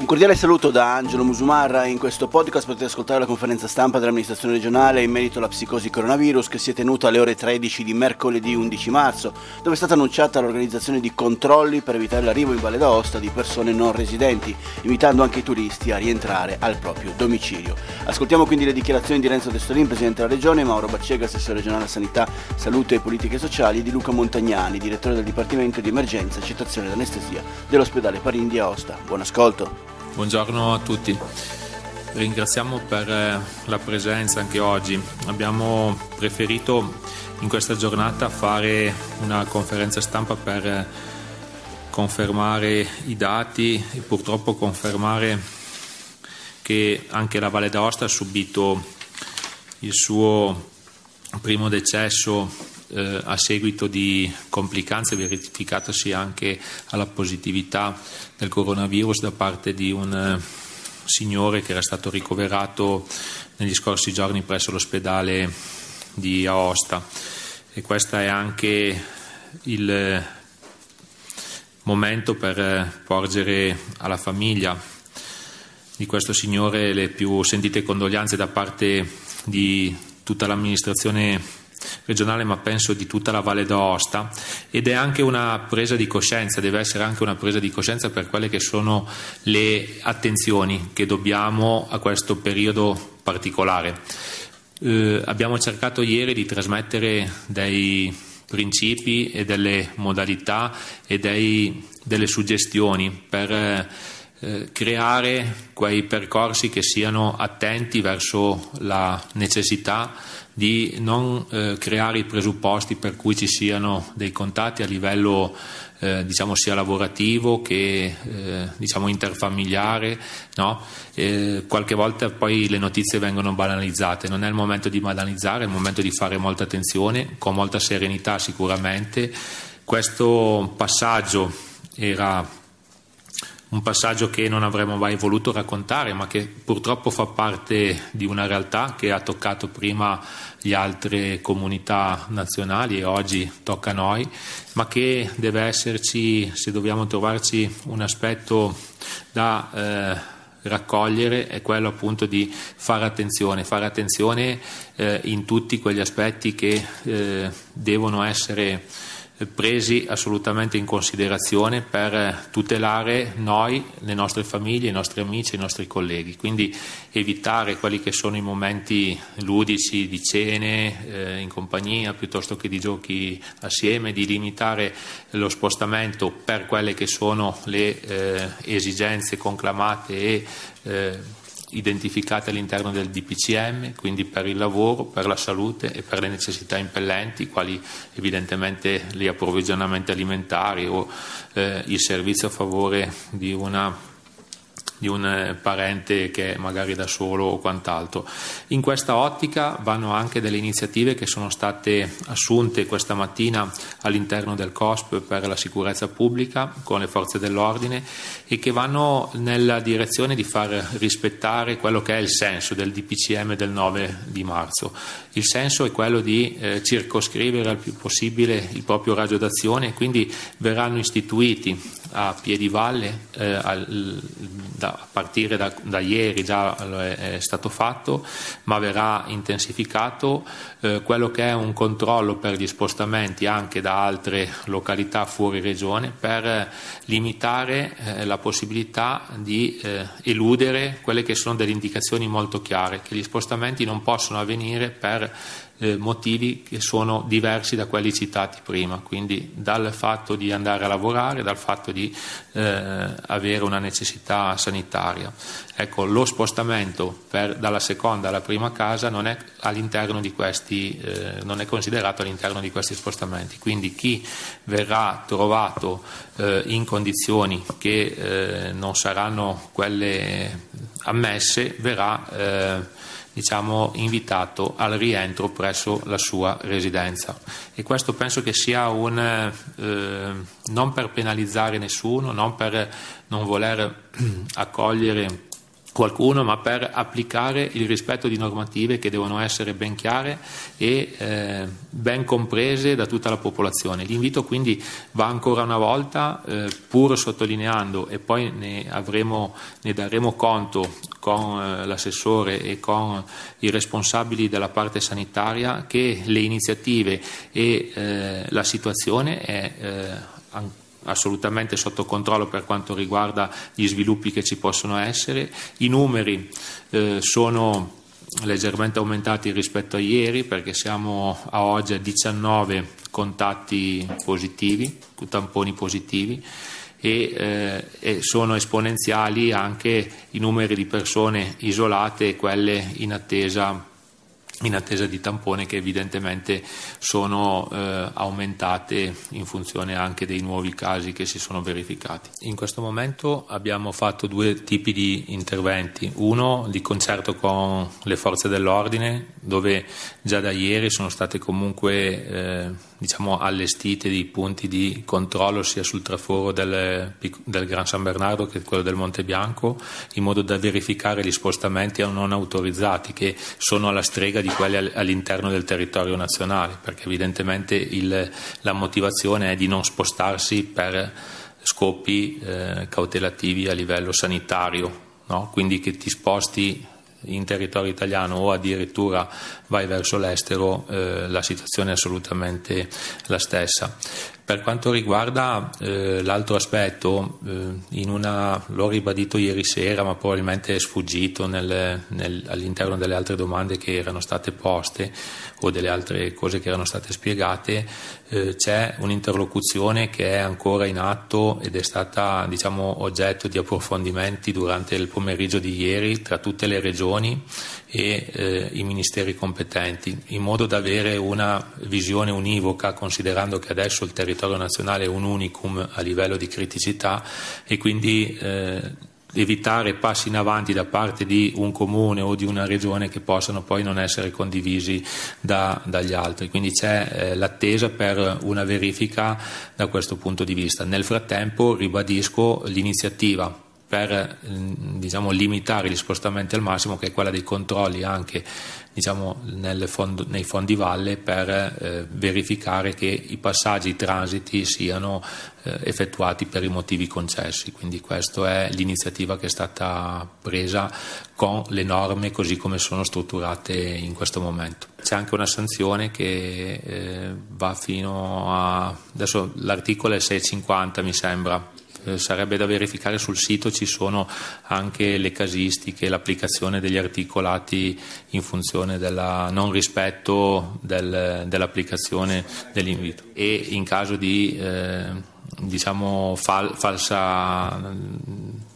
Un 0.00 0.06
cordiale 0.06 0.34
saluto 0.34 0.70
da 0.70 0.94
Angelo 0.94 1.24
Musumarra. 1.24 1.84
In 1.84 1.98
questo 1.98 2.26
podcast 2.26 2.64
potete 2.64 2.86
ascoltare 2.86 3.20
la 3.20 3.26
conferenza 3.26 3.68
stampa 3.68 3.98
dell'amministrazione 3.98 4.54
regionale 4.54 5.02
in 5.02 5.10
merito 5.10 5.36
alla 5.36 5.46
psicosi 5.46 5.90
coronavirus 5.90 6.48
che 6.48 6.56
si 6.56 6.70
è 6.70 6.72
tenuta 6.72 7.08
alle 7.08 7.18
ore 7.18 7.34
13 7.34 7.84
di 7.84 7.92
mercoledì 7.92 8.54
11 8.54 8.90
marzo, 8.90 9.34
dove 9.58 9.74
è 9.74 9.76
stata 9.76 9.92
annunciata 9.92 10.40
l'organizzazione 10.40 11.00
di 11.00 11.12
controlli 11.14 11.82
per 11.82 11.96
evitare 11.96 12.24
l'arrivo 12.24 12.54
in 12.54 12.60
Valle 12.60 12.78
d'Aosta 12.78 13.18
di 13.18 13.28
persone 13.28 13.72
non 13.72 13.92
residenti, 13.92 14.56
invitando 14.82 15.22
anche 15.22 15.40
i 15.40 15.42
turisti 15.42 15.92
a 15.92 15.98
rientrare 15.98 16.56
al 16.58 16.78
proprio 16.78 17.12
domicilio. 17.14 17.76
Ascoltiamo 18.04 18.46
quindi 18.46 18.64
le 18.64 18.72
dichiarazioni 18.72 19.20
di 19.20 19.28
Renzo 19.28 19.50
Testolin, 19.50 19.86
Presidente 19.86 20.22
della 20.22 20.32
Regione, 20.32 20.64
Mauro 20.64 20.86
Baccega, 20.86 21.26
Assessore 21.26 21.58
regionale 21.58 21.84
a 21.84 21.88
Sanità, 21.88 22.26
Salute 22.54 22.94
e 22.94 23.00
Politiche 23.00 23.36
Sociali, 23.36 23.80
e 23.80 23.82
di 23.82 23.90
Luca 23.90 24.12
Montagnani, 24.12 24.78
Direttore 24.78 25.14
del 25.14 25.24
Dipartimento 25.24 25.82
di 25.82 25.90
Emergenza, 25.90 26.38
Accettazione 26.38 26.86
ed 26.86 26.94
Anestesia 26.94 27.42
dell'ospedale 27.68 28.18
Parini 28.18 28.48
di 28.48 28.58
Aosta. 28.58 28.96
Buon 29.06 29.20
ascolto. 29.20 29.89
Buongiorno 30.12 30.74
a 30.74 30.78
tutti. 30.80 31.16
Ringraziamo 32.12 32.78
per 32.80 33.08
eh, 33.08 33.40
la 33.66 33.78
presenza 33.78 34.40
anche 34.40 34.58
oggi. 34.58 35.00
Abbiamo 35.26 35.98
preferito 36.16 37.00
in 37.40 37.48
questa 37.48 37.76
giornata 37.76 38.28
fare 38.28 38.92
una 39.22 39.44
conferenza 39.44 40.00
stampa 40.00 40.34
per 40.34 40.66
eh, 40.66 40.86
confermare 41.90 42.86
i 43.06 43.16
dati 43.16 43.82
e 43.92 44.00
purtroppo 44.00 44.56
confermare 44.56 45.40
che 46.60 47.06
anche 47.10 47.38
la 47.40 47.48
Valle 47.48 47.70
d'Aosta 47.70 48.06
ha 48.06 48.08
subito 48.08 48.82
il 49.80 49.94
suo 49.94 50.70
primo 51.40 51.68
decesso 51.68 52.50
eh, 52.92 53.20
a 53.24 53.36
seguito 53.36 53.86
di 53.86 54.32
complicanze 54.48 55.16
verificatosi 55.16 56.12
anche 56.12 56.58
alla 56.86 57.06
positività 57.06 57.98
del 58.36 58.48
coronavirus 58.48 59.20
da 59.20 59.30
parte 59.30 59.74
di 59.74 59.90
un 59.90 60.12
eh, 60.12 60.40
signore 61.04 61.62
che 61.62 61.72
era 61.72 61.82
stato 61.82 62.10
ricoverato 62.10 63.06
negli 63.56 63.74
scorsi 63.74 64.12
giorni 64.12 64.42
presso 64.42 64.70
l'ospedale 64.70 65.52
di 66.14 66.46
Aosta. 66.46 67.04
E 67.72 67.82
questo 67.82 68.16
è 68.16 68.26
anche 68.26 69.04
il 69.62 69.90
eh, 69.90 70.26
momento 71.84 72.34
per 72.34 72.58
eh, 72.58 72.92
porgere 73.04 73.78
alla 73.98 74.16
famiglia 74.16 74.78
di 75.96 76.06
questo 76.06 76.32
signore 76.32 76.94
le 76.94 77.08
più 77.08 77.42
sentite 77.42 77.82
condoglianze 77.82 78.36
da 78.36 78.46
parte 78.46 79.06
di 79.44 79.94
tutta 80.22 80.46
l'amministrazione 80.46 81.59
regionale 82.04 82.44
ma 82.44 82.56
penso 82.56 82.92
di 82.92 83.06
tutta 83.06 83.32
la 83.32 83.40
Valle 83.40 83.64
d'Aosta 83.64 84.30
ed 84.70 84.88
è 84.88 84.92
anche 84.92 85.22
una 85.22 85.66
presa 85.68 85.96
di 85.96 86.06
coscienza, 86.06 86.60
deve 86.60 86.78
essere 86.78 87.04
anche 87.04 87.22
una 87.22 87.34
presa 87.34 87.58
di 87.58 87.70
coscienza 87.70 88.10
per 88.10 88.28
quelle 88.28 88.48
che 88.48 88.60
sono 88.60 89.06
le 89.44 89.98
attenzioni 90.02 90.90
che 90.92 91.06
dobbiamo 91.06 91.86
a 91.90 91.98
questo 91.98 92.36
periodo 92.36 93.18
particolare. 93.22 94.00
Eh, 94.82 95.22
abbiamo 95.24 95.58
cercato 95.58 96.02
ieri 96.02 96.32
di 96.32 96.46
trasmettere 96.46 97.30
dei 97.46 98.16
principi 98.46 99.30
e 99.30 99.44
delle 99.44 99.90
modalità 99.96 100.74
e 101.06 101.18
dei, 101.18 101.86
delle 102.02 102.26
suggestioni 102.26 103.10
per 103.28 103.88
eh, 104.42 104.70
creare 104.72 105.68
quei 105.74 106.04
percorsi 106.04 106.70
che 106.70 106.82
siano 106.82 107.36
attenti 107.36 108.00
verso 108.00 108.70
la 108.78 109.22
necessità 109.34 110.14
di 110.54 110.96
non 110.98 111.44
eh, 111.50 111.76
creare 111.78 112.20
i 112.20 112.24
presupposti 112.24 112.96
per 112.96 113.16
cui 113.16 113.36
ci 113.36 113.46
siano 113.46 114.12
dei 114.14 114.32
contatti 114.32 114.82
a 114.82 114.86
livello 114.86 115.54
eh, 115.98 116.24
diciamo 116.24 116.54
sia 116.54 116.74
lavorativo 116.74 117.60
che 117.60 118.16
eh, 118.22 118.68
diciamo 118.78 119.08
interfamiliare 119.08 120.18
no? 120.54 120.80
qualche 121.66 121.94
volta 121.94 122.30
poi 122.30 122.66
le 122.70 122.78
notizie 122.78 123.18
vengono 123.18 123.52
banalizzate 123.52 124.26
non 124.28 124.42
è 124.42 124.48
il 124.48 124.54
momento 124.54 124.88
di 124.88 125.00
banalizzare 125.00 125.64
è 125.64 125.66
il 125.66 125.72
momento 125.72 126.00
di 126.00 126.10
fare 126.10 126.38
molta 126.38 126.64
attenzione 126.64 127.36
con 127.36 127.54
molta 127.54 127.78
serenità 127.78 128.38
sicuramente 128.38 129.30
questo 129.84 130.72
passaggio 130.78 131.52
era 131.94 132.59
un 133.70 133.82
passaggio 133.82 134.30
che 134.30 134.48
non 134.48 134.62
avremmo 134.62 134.96
mai 134.96 135.16
voluto 135.16 135.52
raccontare, 135.52 136.12
ma 136.12 136.26
che 136.26 136.46
purtroppo 136.46 137.10
fa 137.10 137.26
parte 137.26 138.08
di 138.10 138.24
una 138.24 138.46
realtà 138.46 138.94
che 138.98 139.12
ha 139.12 139.20
toccato 139.20 139.68
prima 139.68 140.20
le 140.62 140.74
altre 140.74 141.40
comunità 141.40 142.26
nazionali 142.28 142.98
e 142.98 143.04
oggi 143.04 143.50
tocca 143.62 143.90
a 143.90 143.94
noi, 143.94 144.28
ma 144.72 144.88
che 144.88 145.30
deve 145.36 145.62
esserci, 145.62 146.50
se 146.54 146.72
dobbiamo 146.72 147.06
trovarci 147.06 147.72
un 147.84 148.00
aspetto 148.00 148.76
da 149.30 149.70
eh, 149.72 150.38
raccogliere 150.62 151.46
è 151.46 151.62
quello 151.62 151.88
appunto 151.88 152.26
di 152.26 152.52
fare 152.52 153.04
attenzione, 153.04 153.64
fare 153.64 153.86
attenzione 153.86 154.58
eh, 154.96 155.20
in 155.24 155.44
tutti 155.44 155.78
quegli 155.78 156.00
aspetti 156.00 156.54
che 156.54 156.84
eh, 157.04 157.50
devono 157.72 158.22
essere 158.22 158.84
presi 159.46 160.06
assolutamente 160.08 160.76
in 160.76 160.84
considerazione 160.84 161.80
per 161.80 162.48
tutelare 162.50 163.32
noi, 163.36 163.84
le 164.00 164.14
nostre 164.14 164.44
famiglie, 164.44 164.88
i 164.88 164.92
nostri 164.92 165.20
amici, 165.20 165.54
i 165.54 165.58
nostri 165.58 165.86
colleghi. 165.86 166.36
Quindi 166.36 166.74
evitare 167.12 167.76
quelli 167.76 168.00
che 168.00 168.12
sono 168.12 168.36
i 168.36 168.42
momenti 168.42 169.18
ludici 169.42 170.08
di 170.08 170.22
cene 170.22 171.06
eh, 171.06 171.38
in 171.38 171.48
compagnia 171.48 172.14
piuttosto 172.14 172.56
che 172.56 172.68
di 172.68 172.78
giochi 172.78 173.42
assieme, 173.60 174.12
di 174.12 174.26
limitare 174.26 174.94
lo 175.30 175.48
spostamento 175.48 176.30
per 176.30 176.66
quelle 176.66 176.94
che 176.94 177.06
sono 177.06 177.58
le 177.64 178.00
eh, 178.00 178.48
esigenze 178.64 179.36
conclamate 179.36 180.16
e 180.16 180.46
eh, 180.82 181.18
identificate 181.72 182.50
all'interno 182.50 182.90
del 182.90 183.08
DPCM, 183.08 183.94
quindi 183.94 184.24
per 184.24 184.46
il 184.46 184.56
lavoro, 184.56 185.04
per 185.04 185.26
la 185.26 185.36
salute 185.36 185.92
e 185.92 186.02
per 186.02 186.20
le 186.20 186.28
necessità 186.28 186.76
impellenti, 186.76 187.48
quali 187.48 187.80
evidentemente 188.14 189.06
gli 189.12 189.26
approvvigionamenti 189.26 190.10
alimentari 190.10 190.86
o 190.86 191.08
eh, 191.54 191.82
il 191.86 192.00
servizio 192.00 192.48
a 192.48 192.50
favore 192.50 193.12
di 193.30 193.52
una 193.52 194.08
di 195.00 195.08
un 195.08 195.24
eh, 195.24 195.54
parente 195.54 196.30
che 196.30 196.54
è 196.54 196.56
magari 196.58 196.94
da 196.94 197.06
solo 197.06 197.46
o 197.46 197.58
quant'altro. 197.58 198.28
In 198.68 198.82
questa 198.82 199.16
ottica 199.16 199.78
vanno 199.80 200.12
anche 200.12 200.42
delle 200.42 200.58
iniziative 200.58 201.14
che 201.14 201.26
sono 201.26 201.48
state 201.48 202.16
assunte 202.26 202.84
questa 202.84 203.14
mattina 203.14 203.72
all'interno 204.02 204.54
del 204.54 204.72
COSP 204.72 205.20
per 205.20 205.48
la 205.48 205.56
sicurezza 205.56 206.06
pubblica 206.08 206.72
con 206.82 207.00
le 207.00 207.06
forze 207.06 207.38
dell'ordine 207.38 208.04
e 208.46 208.58
che 208.58 208.72
vanno 208.72 209.30
nella 209.36 209.80
direzione 209.80 210.34
di 210.34 210.44
far 210.44 210.68
rispettare 210.98 211.78
quello 211.78 212.02
che 212.02 212.14
è 212.14 212.20
il 212.20 212.28
senso 212.28 212.74
del 212.74 212.92
DPCM 212.92 213.56
del 213.56 213.70
9 213.70 214.24
di 214.26 214.44
marzo. 214.44 214.92
Il 215.32 215.46
senso 215.46 215.86
è 215.86 215.90
quello 215.90 216.20
di 216.20 216.56
eh, 216.56 216.82
circoscrivere 216.82 217.70
al 217.70 217.78
più 217.78 217.96
possibile 217.96 218.68
il 218.72 218.82
proprio 218.82 219.14
raggio 219.14 219.38
d'azione 219.38 219.88
e 219.88 219.94
quindi 219.94 220.30
verranno 220.58 220.98
istituiti 220.98 221.98
a 222.12 222.34
piedi 222.40 222.68
valle, 222.68 223.26
eh, 223.32 223.52
al, 223.54 224.20
da, 224.76 224.88
a 224.88 225.06
partire 225.10 225.56
da, 225.56 225.72
da, 225.82 225.98
ieri 226.00 226.44
già 226.44 226.76
è, 226.76 227.34
è, 227.34 227.40
stato 227.40 227.68
fatto, 227.68 228.24
ma 228.64 228.78
verrà 228.78 229.24
intensificato 229.26 230.44
eh, 230.80 231.02
quello 231.02 231.30
che 231.30 231.48
è 231.48 231.52
un 231.52 231.72
controllo 231.72 232.36
per 232.36 232.56
gli 232.56 232.66
spostamenti 232.66 233.46
anche 233.46 233.80
da 233.80 234.04
altre 234.04 234.48
località 234.64 235.26
fuori 235.26 235.60
regione 235.60 236.12
per 236.18 236.72
limitare 237.04 237.96
eh, 237.96 238.24
la 238.24 238.38
possibilità 238.38 239.26
di 239.36 239.78
eh, 239.82 240.06
eludere 240.22 240.98
quelle 241.02 241.22
che 241.22 241.34
sono 241.34 241.56
delle 241.56 241.70
indicazioni 241.70 242.26
molto 242.26 242.62
chiare, 242.62 243.02
che 243.02 243.14
gli 243.14 243.22
spostamenti 243.22 243.84
non 243.84 244.02
possono 244.02 244.40
avvenire 244.40 244.90
per 244.90 245.32
eh, 245.80 245.96
motivi 245.96 246.62
che 246.62 246.80
sono 246.80 247.24
diversi 247.26 247.74
da 247.74 247.86
quelli 247.86 248.12
citati 248.12 248.60
prima, 248.62 248.98
quindi 248.98 249.52
dal 249.54 249.92
fatto 249.92 250.36
di 250.36 250.52
andare 250.52 250.84
a 250.84 250.88
lavorare, 250.88 251.42
dal 251.42 251.56
fatto 251.56 251.90
di 251.90 252.14
eh, 252.52 253.14
avere 253.26 253.64
una 253.64 253.78
necessità 253.78 254.56
sanitaria. 254.58 255.32
Ecco, 255.74 256.04
lo 256.04 256.26
spostamento 256.26 257.24
per, 257.30 257.56
dalla 257.56 257.80
seconda 257.80 258.28
alla 258.28 258.42
prima 258.42 258.70
casa 258.72 259.08
non 259.08 259.26
è, 259.26 259.38
questi, 260.34 260.98
eh, 260.98 261.38
non 261.44 261.60
è, 261.60 261.66
considerato 261.66 262.20
all'interno 262.20 262.60
di 262.60 262.70
questi 262.70 262.94
spostamenti, 262.94 263.58
quindi 263.58 263.94
chi 263.94 264.22
verrà 264.64 265.24
trovato 265.26 266.02
eh, 266.36 266.62
in 266.66 266.84
condizioni 266.84 267.64
che 267.78 268.68
eh, 268.68 268.72
non 268.72 268.94
saranno 268.94 269.70
quelle 269.72 270.68
ammesse 271.04 271.76
verrà 271.78 272.28
eh, 272.28 273.08
diciamo, 273.32 273.92
invitato 273.94 274.74
al 274.76 274.92
rientro 274.92 275.48
presso 275.50 276.00
la 276.04 276.18
sua 276.18 276.58
residenza. 276.62 277.38
E 277.74 277.82
questo 277.82 278.12
penso 278.14 278.42
che 278.42 278.52
sia 278.52 278.88
un, 278.88 279.18
eh, 279.18 280.32
non 280.66 280.92
per 280.92 281.10
penalizzare 281.10 281.78
nessuno, 281.78 282.32
non 282.32 282.54
per 282.54 282.88
non 283.28 283.44
voler 283.44 284.10
accogliere 284.54 285.48
qualcuno, 285.92 286.44
ma 286.44 286.58
per 286.58 286.88
applicare 286.92 287.68
il 287.72 287.86
rispetto 287.86 288.28
di 288.28 288.36
normative 288.36 288.98
che 288.98 289.10
devono 289.10 289.38
essere 289.40 289.74
ben 289.74 289.94
chiare 289.94 290.38
e 290.76 291.14
eh, 291.16 291.68
ben 291.88 292.24
comprese 292.24 292.94
da 292.94 293.06
tutta 293.06 293.28
la 293.28 293.36
popolazione. 293.36 294.04
L'invito 294.04 294.44
quindi 294.44 294.82
va 295.12 295.26
ancora 295.26 295.62
una 295.62 295.78
volta, 295.78 296.42
eh, 296.46 296.68
pur 296.88 297.18
sottolineando 297.18 298.08
e 298.08 298.18
poi 298.18 298.50
ne, 298.50 298.86
avremo, 298.88 299.54
ne 299.82 299.92
daremo 299.92 300.32
conto 300.34 300.94
con 301.18 301.60
eh, 301.60 301.86
l'assessore 301.86 302.62
e 302.62 302.80
con 302.80 303.22
i 303.60 303.70
responsabili 303.70 304.48
della 304.48 304.68
parte 304.68 305.00
sanitaria 305.00 305.86
che 305.86 306.22
le 306.24 306.40
iniziative 306.40 307.20
e 307.50 307.92
eh, 307.92 308.44
la 308.48 308.64
situazione 308.64 309.40
è 309.40 309.72
eh, 309.78 310.38
ancora 310.50 310.79
assolutamente 311.04 311.76
sotto 311.76 312.04
controllo 312.04 312.46
per 312.46 312.64
quanto 312.64 312.94
riguarda 312.94 313.50
gli 313.74 313.86
sviluppi 313.86 314.32
che 314.32 314.44
ci 314.44 314.56
possono 314.56 314.98
essere. 314.98 315.50
I 315.78 315.88
numeri 315.88 316.50
eh, 316.90 317.18
sono 317.20 317.98
leggermente 318.44 318.98
aumentati 318.98 319.50
rispetto 319.50 319.96
a 319.96 320.00
ieri 320.00 320.44
perché 320.44 320.72
siamo 320.72 321.36
a 321.50 321.62
oggi 321.62 321.94
a 321.94 321.98
19 321.98 322.98
contatti 323.10 324.06
positivi, 324.24 324.98
tamponi 325.28 325.72
positivi 325.72 326.42
e, 327.00 327.32
eh, 327.34 327.84
e, 327.98 328.22
sono 328.22 328.54
esponenziali 328.54 329.52
anche 329.52 330.10
i 330.30 330.38
numeri 330.38 330.74
di 330.74 330.84
persone 330.84 331.56
isolate 331.58 332.28
e 332.28 332.36
quelle 332.36 332.92
in 332.98 333.12
attesa 333.12 333.88
in 334.62 334.74
attesa 334.74 335.06
di 335.06 335.20
tampone 335.20 335.66
che 335.66 335.76
evidentemente 335.76 336.62
sono 336.98 337.68
eh, 337.72 338.10
aumentate 338.12 339.14
in 339.30 339.46
funzione 339.46 339.96
anche 339.96 340.26
dei 340.26 340.40
nuovi 340.40 340.74
casi 340.74 341.12
che 341.12 341.24
si 341.24 341.38
sono 341.38 341.62
verificati. 341.62 342.30
In 342.40 342.56
questo 342.56 342.82
momento 342.82 343.46
abbiamo 343.48 343.92
fatto 343.92 344.26
due 344.26 344.62
tipi 344.62 344.92
di 344.92 345.24
interventi, 345.28 346.10
uno 346.16 346.66
di 346.68 346.82
concerto 346.82 347.34
con 347.34 347.88
le 348.02 348.16
forze 348.16 348.48
dell'ordine 348.48 349.34
dove 349.40 349.84
già 350.20 350.40
da 350.40 350.50
ieri 350.50 350.90
sono 350.90 351.08
state 351.08 351.38
comunque 351.38 352.26
eh, 352.26 352.70
diciamo, 353.00 353.38
allestite 353.38 354.10
dei 354.10 354.26
punti 354.26 354.68
di 354.68 355.02
controllo 355.06 355.62
sia 355.62 355.82
sul 355.82 356.02
traforo 356.02 356.52
del, 356.52 357.14
del, 357.44 357.64
Gran 357.64 357.86
San 357.86 358.02
Bernardo 358.02 358.46
che 358.46 358.60
quello 358.60 358.82
del 358.82 358.94
Monte 358.94 359.24
Bianco 359.24 359.78
in 360.14 360.22
modo 360.22 360.42
da 360.42 360.58
verificare 360.58 361.24
gli 361.24 361.32
spostamenti 361.32 362.02
non 362.02 362.32
autorizzati 362.32 363.14
che 363.14 363.34
sono 363.56 363.88
alla 363.88 364.02
strega 364.02 364.42
di 364.42 364.49
quelli 364.50 364.76
all'interno 364.94 365.50
del 365.50 365.64
territorio 365.64 366.16
nazionale 366.16 366.78
perché 366.80 367.04
evidentemente 367.04 367.74
il, 367.74 368.30
la 368.60 368.72
motivazione 368.72 369.52
è 369.52 369.56
di 369.56 369.66
non 369.66 369.84
spostarsi 369.84 370.64
per 370.64 371.12
scopi 371.62 372.38
eh, 372.38 372.86
cautelativi 372.88 373.68
a 373.68 373.72
livello 373.72 374.12
sanitario 374.12 375.08
no? 375.26 375.50
quindi 375.52 375.80
che 375.80 375.96
ti 375.96 376.08
sposti 376.08 376.86
in 377.24 377.44
territorio 377.44 377.90
italiano 377.90 378.36
o 378.36 378.52
addirittura 378.52 379.28
vai 379.66 379.86
verso 379.86 380.16
l'estero, 380.16 380.86
eh, 380.88 381.28
la 381.28 381.42
situazione 381.42 381.90
è 381.90 381.92
assolutamente 381.92 382.88
la 383.26 383.38
stessa. 383.38 383.96
Per 384.50 384.62
quanto 384.62 384.90
riguarda 384.90 385.70
eh, 385.78 386.24
l'altro 386.24 386.56
aspetto, 386.56 387.38
eh, 387.46 388.08
una, 388.08 388.60
l'ho 388.66 388.88
ribadito 388.88 389.38
ieri 389.38 389.62
sera, 389.62 390.02
ma 390.02 390.16
probabilmente 390.16 390.74
è 390.74 390.80
sfuggito 390.80 391.46
nel, 391.46 392.02
nel, 392.08 392.44
all'interno 392.48 392.96
delle 392.96 393.14
altre 393.14 393.36
domande 393.36 393.78
che 393.78 393.94
erano 393.94 394.18
state 394.18 394.50
poste 394.50 395.12
o 395.60 395.70
delle 395.70 395.88
altre 395.88 396.32
cose 396.32 396.60
che 396.60 396.68
erano 396.68 396.84
state 396.84 397.12
spiegate, 397.12 397.86
eh, 398.28 398.56
c'è 398.56 398.94
un'interlocuzione 398.98 400.10
che 400.10 400.32
è 400.32 400.38
ancora 400.38 400.86
in 400.86 400.98
atto 400.98 401.60
ed 401.60 401.76
è 401.76 401.82
stata 401.82 402.46
diciamo, 402.48 403.02
oggetto 403.02 403.48
di 403.48 403.58
approfondimenti 403.58 404.52
durante 404.52 404.94
il 404.94 405.08
pomeriggio 405.08 405.58
di 405.58 405.76
ieri 405.76 406.22
tra 406.22 406.38
tutte 406.38 406.66
le 406.66 406.80
regioni 406.80 407.42
e 407.86 408.30
eh, 408.30 408.68
i 408.72 408.84
ministeri 408.84 409.34
competenti, 409.34 410.16
in 410.28 410.42
modo 410.42 410.66
da 410.66 410.76
avere 410.76 411.16
una 411.16 411.72
visione 411.82 412.30
univoca, 412.30 412.92
considerando 412.92 413.58
che 413.58 413.72
adesso 413.72 414.04
il 414.04 414.12
territorio 414.12 414.56
nazionale 414.56 415.04
è 415.04 415.08
un 415.08 415.24
unicum 415.24 415.88
a 415.92 416.00
livello 416.00 416.36
di 416.36 416.46
criticità 416.46 417.22
e 417.64 417.78
quindi 417.78 418.36
eh, 418.40 419.08
evitare 419.32 419.94
passi 419.94 420.28
in 420.28 420.36
avanti 420.36 420.72
da 420.72 420.84
parte 420.84 421.24
di 421.24 421.52
un 421.56 421.72
comune 421.72 422.20
o 422.20 422.34
di 422.34 422.44
una 422.44 422.66
regione 422.66 423.08
che 423.08 423.20
possano 423.20 423.62
poi 423.62 423.82
non 423.82 423.98
essere 423.98 424.30
condivisi 424.30 425.02
da, 425.40 425.80
dagli 425.84 426.12
altri. 426.12 426.48
Quindi 426.50 426.72
c'è 426.72 427.08
eh, 427.10 427.34
l'attesa 427.36 427.88
per 427.90 428.38
una 428.42 428.64
verifica 428.64 429.38
da 429.74 429.86
questo 429.86 430.16
punto 430.16 430.44
di 430.44 430.54
vista. 430.54 430.84
Nel 430.84 431.04
frattempo 431.04 431.74
ribadisco 431.76 432.62
l'iniziativa 432.66 433.68
per 433.90 434.38
diciamo, 434.42 435.32
limitare 435.32 435.90
gli 435.90 435.96
spostamenti 435.96 436.54
al 436.54 436.60
massimo, 436.60 436.96
che 436.96 437.08
è 437.08 437.12
quella 437.12 437.30
dei 437.30 437.42
controlli 437.42 438.04
anche 438.04 438.44
diciamo, 438.92 439.42
fondo, 439.86 440.24
nei 440.28 440.44
fondi 440.44 440.76
valle 440.76 441.16
per 441.16 441.48
eh, 441.48 442.06
verificare 442.08 442.94
che 442.94 443.06
i 443.06 443.36
passaggi, 443.38 443.88
i 443.88 443.96
transiti 443.96 444.64
siano 444.64 445.20
eh, 445.64 445.80
effettuati 445.82 446.46
per 446.46 446.62
i 446.62 446.68
motivi 446.68 447.08
concessi. 447.08 447.72
Quindi 447.72 448.00
questa 448.00 448.48
è 448.48 448.70
l'iniziativa 448.70 449.36
che 449.36 449.46
è 449.46 449.50
stata 449.50 450.24
presa 450.40 450.88
con 451.34 451.64
le 451.70 451.82
norme 451.82 452.30
così 452.30 452.56
come 452.56 452.78
sono 452.78 453.02
strutturate 453.02 453.72
in 453.72 454.14
questo 454.14 454.40
momento. 454.40 454.86
C'è 455.02 455.16
anche 455.16 455.34
una 455.34 455.46
sanzione 455.46 456.12
che 456.12 456.80
eh, 456.80 457.34
va 457.48 457.74
fino 457.74 458.54
a... 458.54 458.96
adesso 459.14 459.50
l'articolo 459.56 460.14
è 460.14 460.20
650 460.20 461.02
mi 461.02 461.12
sembra, 461.12 461.78
eh, 462.04 462.18
sarebbe 462.18 462.56
da 462.56 462.66
verificare 462.66 463.18
sul 463.18 463.36
sito 463.36 463.70
ci 463.70 463.86
sono 463.86 464.28
anche 464.64 465.18
le 465.18 465.32
casistiche, 465.32 466.08
l'applicazione 466.08 466.80
degli 466.80 466.96
articolati 466.96 467.98
in 468.30 468.42
funzione 468.42 468.98
del 468.98 469.48
non 469.50 469.70
rispetto 469.70 470.78
del, 470.82 471.44
dell'applicazione 471.46 472.44
dell'invito. 472.72 473.24
E 473.34 473.54
in 473.70 473.84
caso 473.84 474.16
di 474.16 474.56
eh, 474.58 475.12
diciamo 475.58 476.34
fal- 476.36 476.74
falsa 476.76 477.78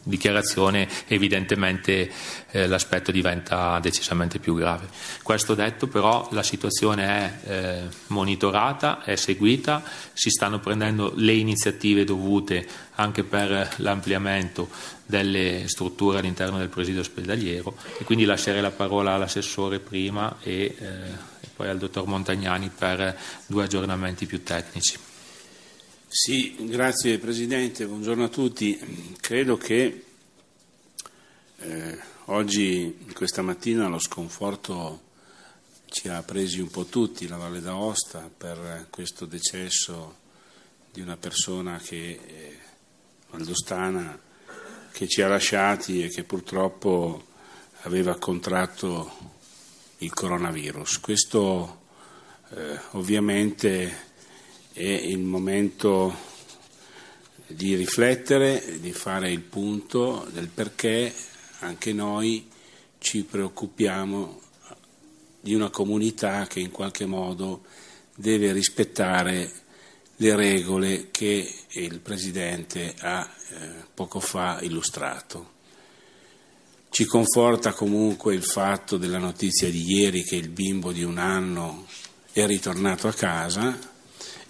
dichiarazione 0.05 0.87
evidentemente 1.07 2.11
eh, 2.51 2.67
l'aspetto 2.67 3.11
diventa 3.11 3.79
decisamente 3.79 4.39
più 4.39 4.55
grave. 4.55 4.87
Questo 5.21 5.55
detto 5.55 5.87
però 5.87 6.27
la 6.31 6.43
situazione 6.43 7.05
è 7.05 7.49
eh, 7.49 7.81
monitorata, 8.07 9.03
è 9.03 9.15
seguita, 9.15 9.83
si 10.13 10.29
stanno 10.29 10.59
prendendo 10.59 11.11
le 11.15 11.33
iniziative 11.33 12.03
dovute 12.03 12.65
anche 12.95 13.23
per 13.23 13.73
l'ampliamento 13.77 14.69
delle 15.05 15.63
strutture 15.67 16.19
all'interno 16.19 16.57
del 16.57 16.69
presidio 16.69 17.01
ospedaliero 17.01 17.75
e 17.97 18.03
quindi 18.03 18.25
lascerei 18.25 18.61
la 18.61 18.71
parola 18.71 19.13
all'assessore 19.13 19.79
prima 19.79 20.37
e, 20.41 20.75
eh, 20.77 20.85
e 21.41 21.47
poi 21.55 21.67
al 21.67 21.77
dottor 21.77 22.05
Montagnani 22.05 22.71
per 22.75 23.17
due 23.47 23.63
aggiornamenti 23.63 24.25
più 24.25 24.43
tecnici. 24.43 24.97
Sì, 26.17 26.55
grazie 26.69 27.19
Presidente, 27.19 27.85
buongiorno 27.85 28.23
a 28.23 28.29
tutti. 28.29 28.79
Credo 29.19 29.57
che 29.57 30.05
eh, 31.57 31.99
oggi, 32.27 33.05
questa 33.11 33.41
mattina, 33.41 33.89
lo 33.89 33.99
sconforto 33.99 35.01
ci 35.87 36.07
ha 36.07 36.23
presi 36.23 36.61
un 36.61 36.69
po' 36.69 36.85
tutti, 36.85 37.27
la 37.27 37.35
Valle 37.35 37.59
d'Aosta, 37.59 38.31
per 38.35 38.87
questo 38.91 39.25
decesso 39.25 40.19
di 40.89 41.01
una 41.01 41.17
persona 41.17 41.81
che 41.83 42.21
eh, 42.25 42.59
valdostana 43.31 44.17
che 44.93 45.09
ci 45.09 45.21
ha 45.21 45.27
lasciati 45.27 46.01
e 46.01 46.07
che 46.07 46.23
purtroppo 46.23 47.25
aveva 47.81 48.17
contratto 48.17 49.33
il 49.97 50.13
coronavirus. 50.13 50.97
Questo 51.01 51.81
eh, 52.51 52.79
ovviamente 52.91 54.13
è 54.75 54.81
il 54.81 55.19
momento 55.19 56.13
di 57.47 57.75
riflettere, 57.75 58.77
di 58.81 58.91
fare 58.91 59.31
il 59.31 59.39
punto 59.39 60.27
del 60.33 60.49
perché 60.49 61.13
anche 61.59 61.93
noi 61.93 62.49
ci 62.97 63.23
preoccupiamo 63.23 64.41
di 65.39 65.53
una 65.53 65.69
comunità 65.69 66.45
che 66.47 66.59
in 66.59 66.71
qualche 66.71 67.05
modo 67.05 67.63
deve 68.15 68.51
rispettare 68.51 69.49
le 70.17 70.35
regole 70.35 71.07
che 71.09 71.53
il 71.69 71.99
Presidente 71.99 72.95
ha 72.99 73.33
eh, 73.51 73.69
poco 73.93 74.19
fa 74.19 74.59
illustrato. 74.59 75.53
Ci 76.89 77.05
conforta 77.05 77.71
comunque 77.71 78.35
il 78.35 78.43
fatto 78.43 78.97
della 78.97 79.19
notizia 79.19 79.69
di 79.69 79.85
ieri 79.89 80.23
che 80.23 80.35
il 80.35 80.49
bimbo 80.49 80.91
di 80.91 81.03
un 81.03 81.17
anno 81.17 81.87
è 82.33 82.45
ritornato 82.45 83.07
a 83.07 83.13
casa 83.13 83.93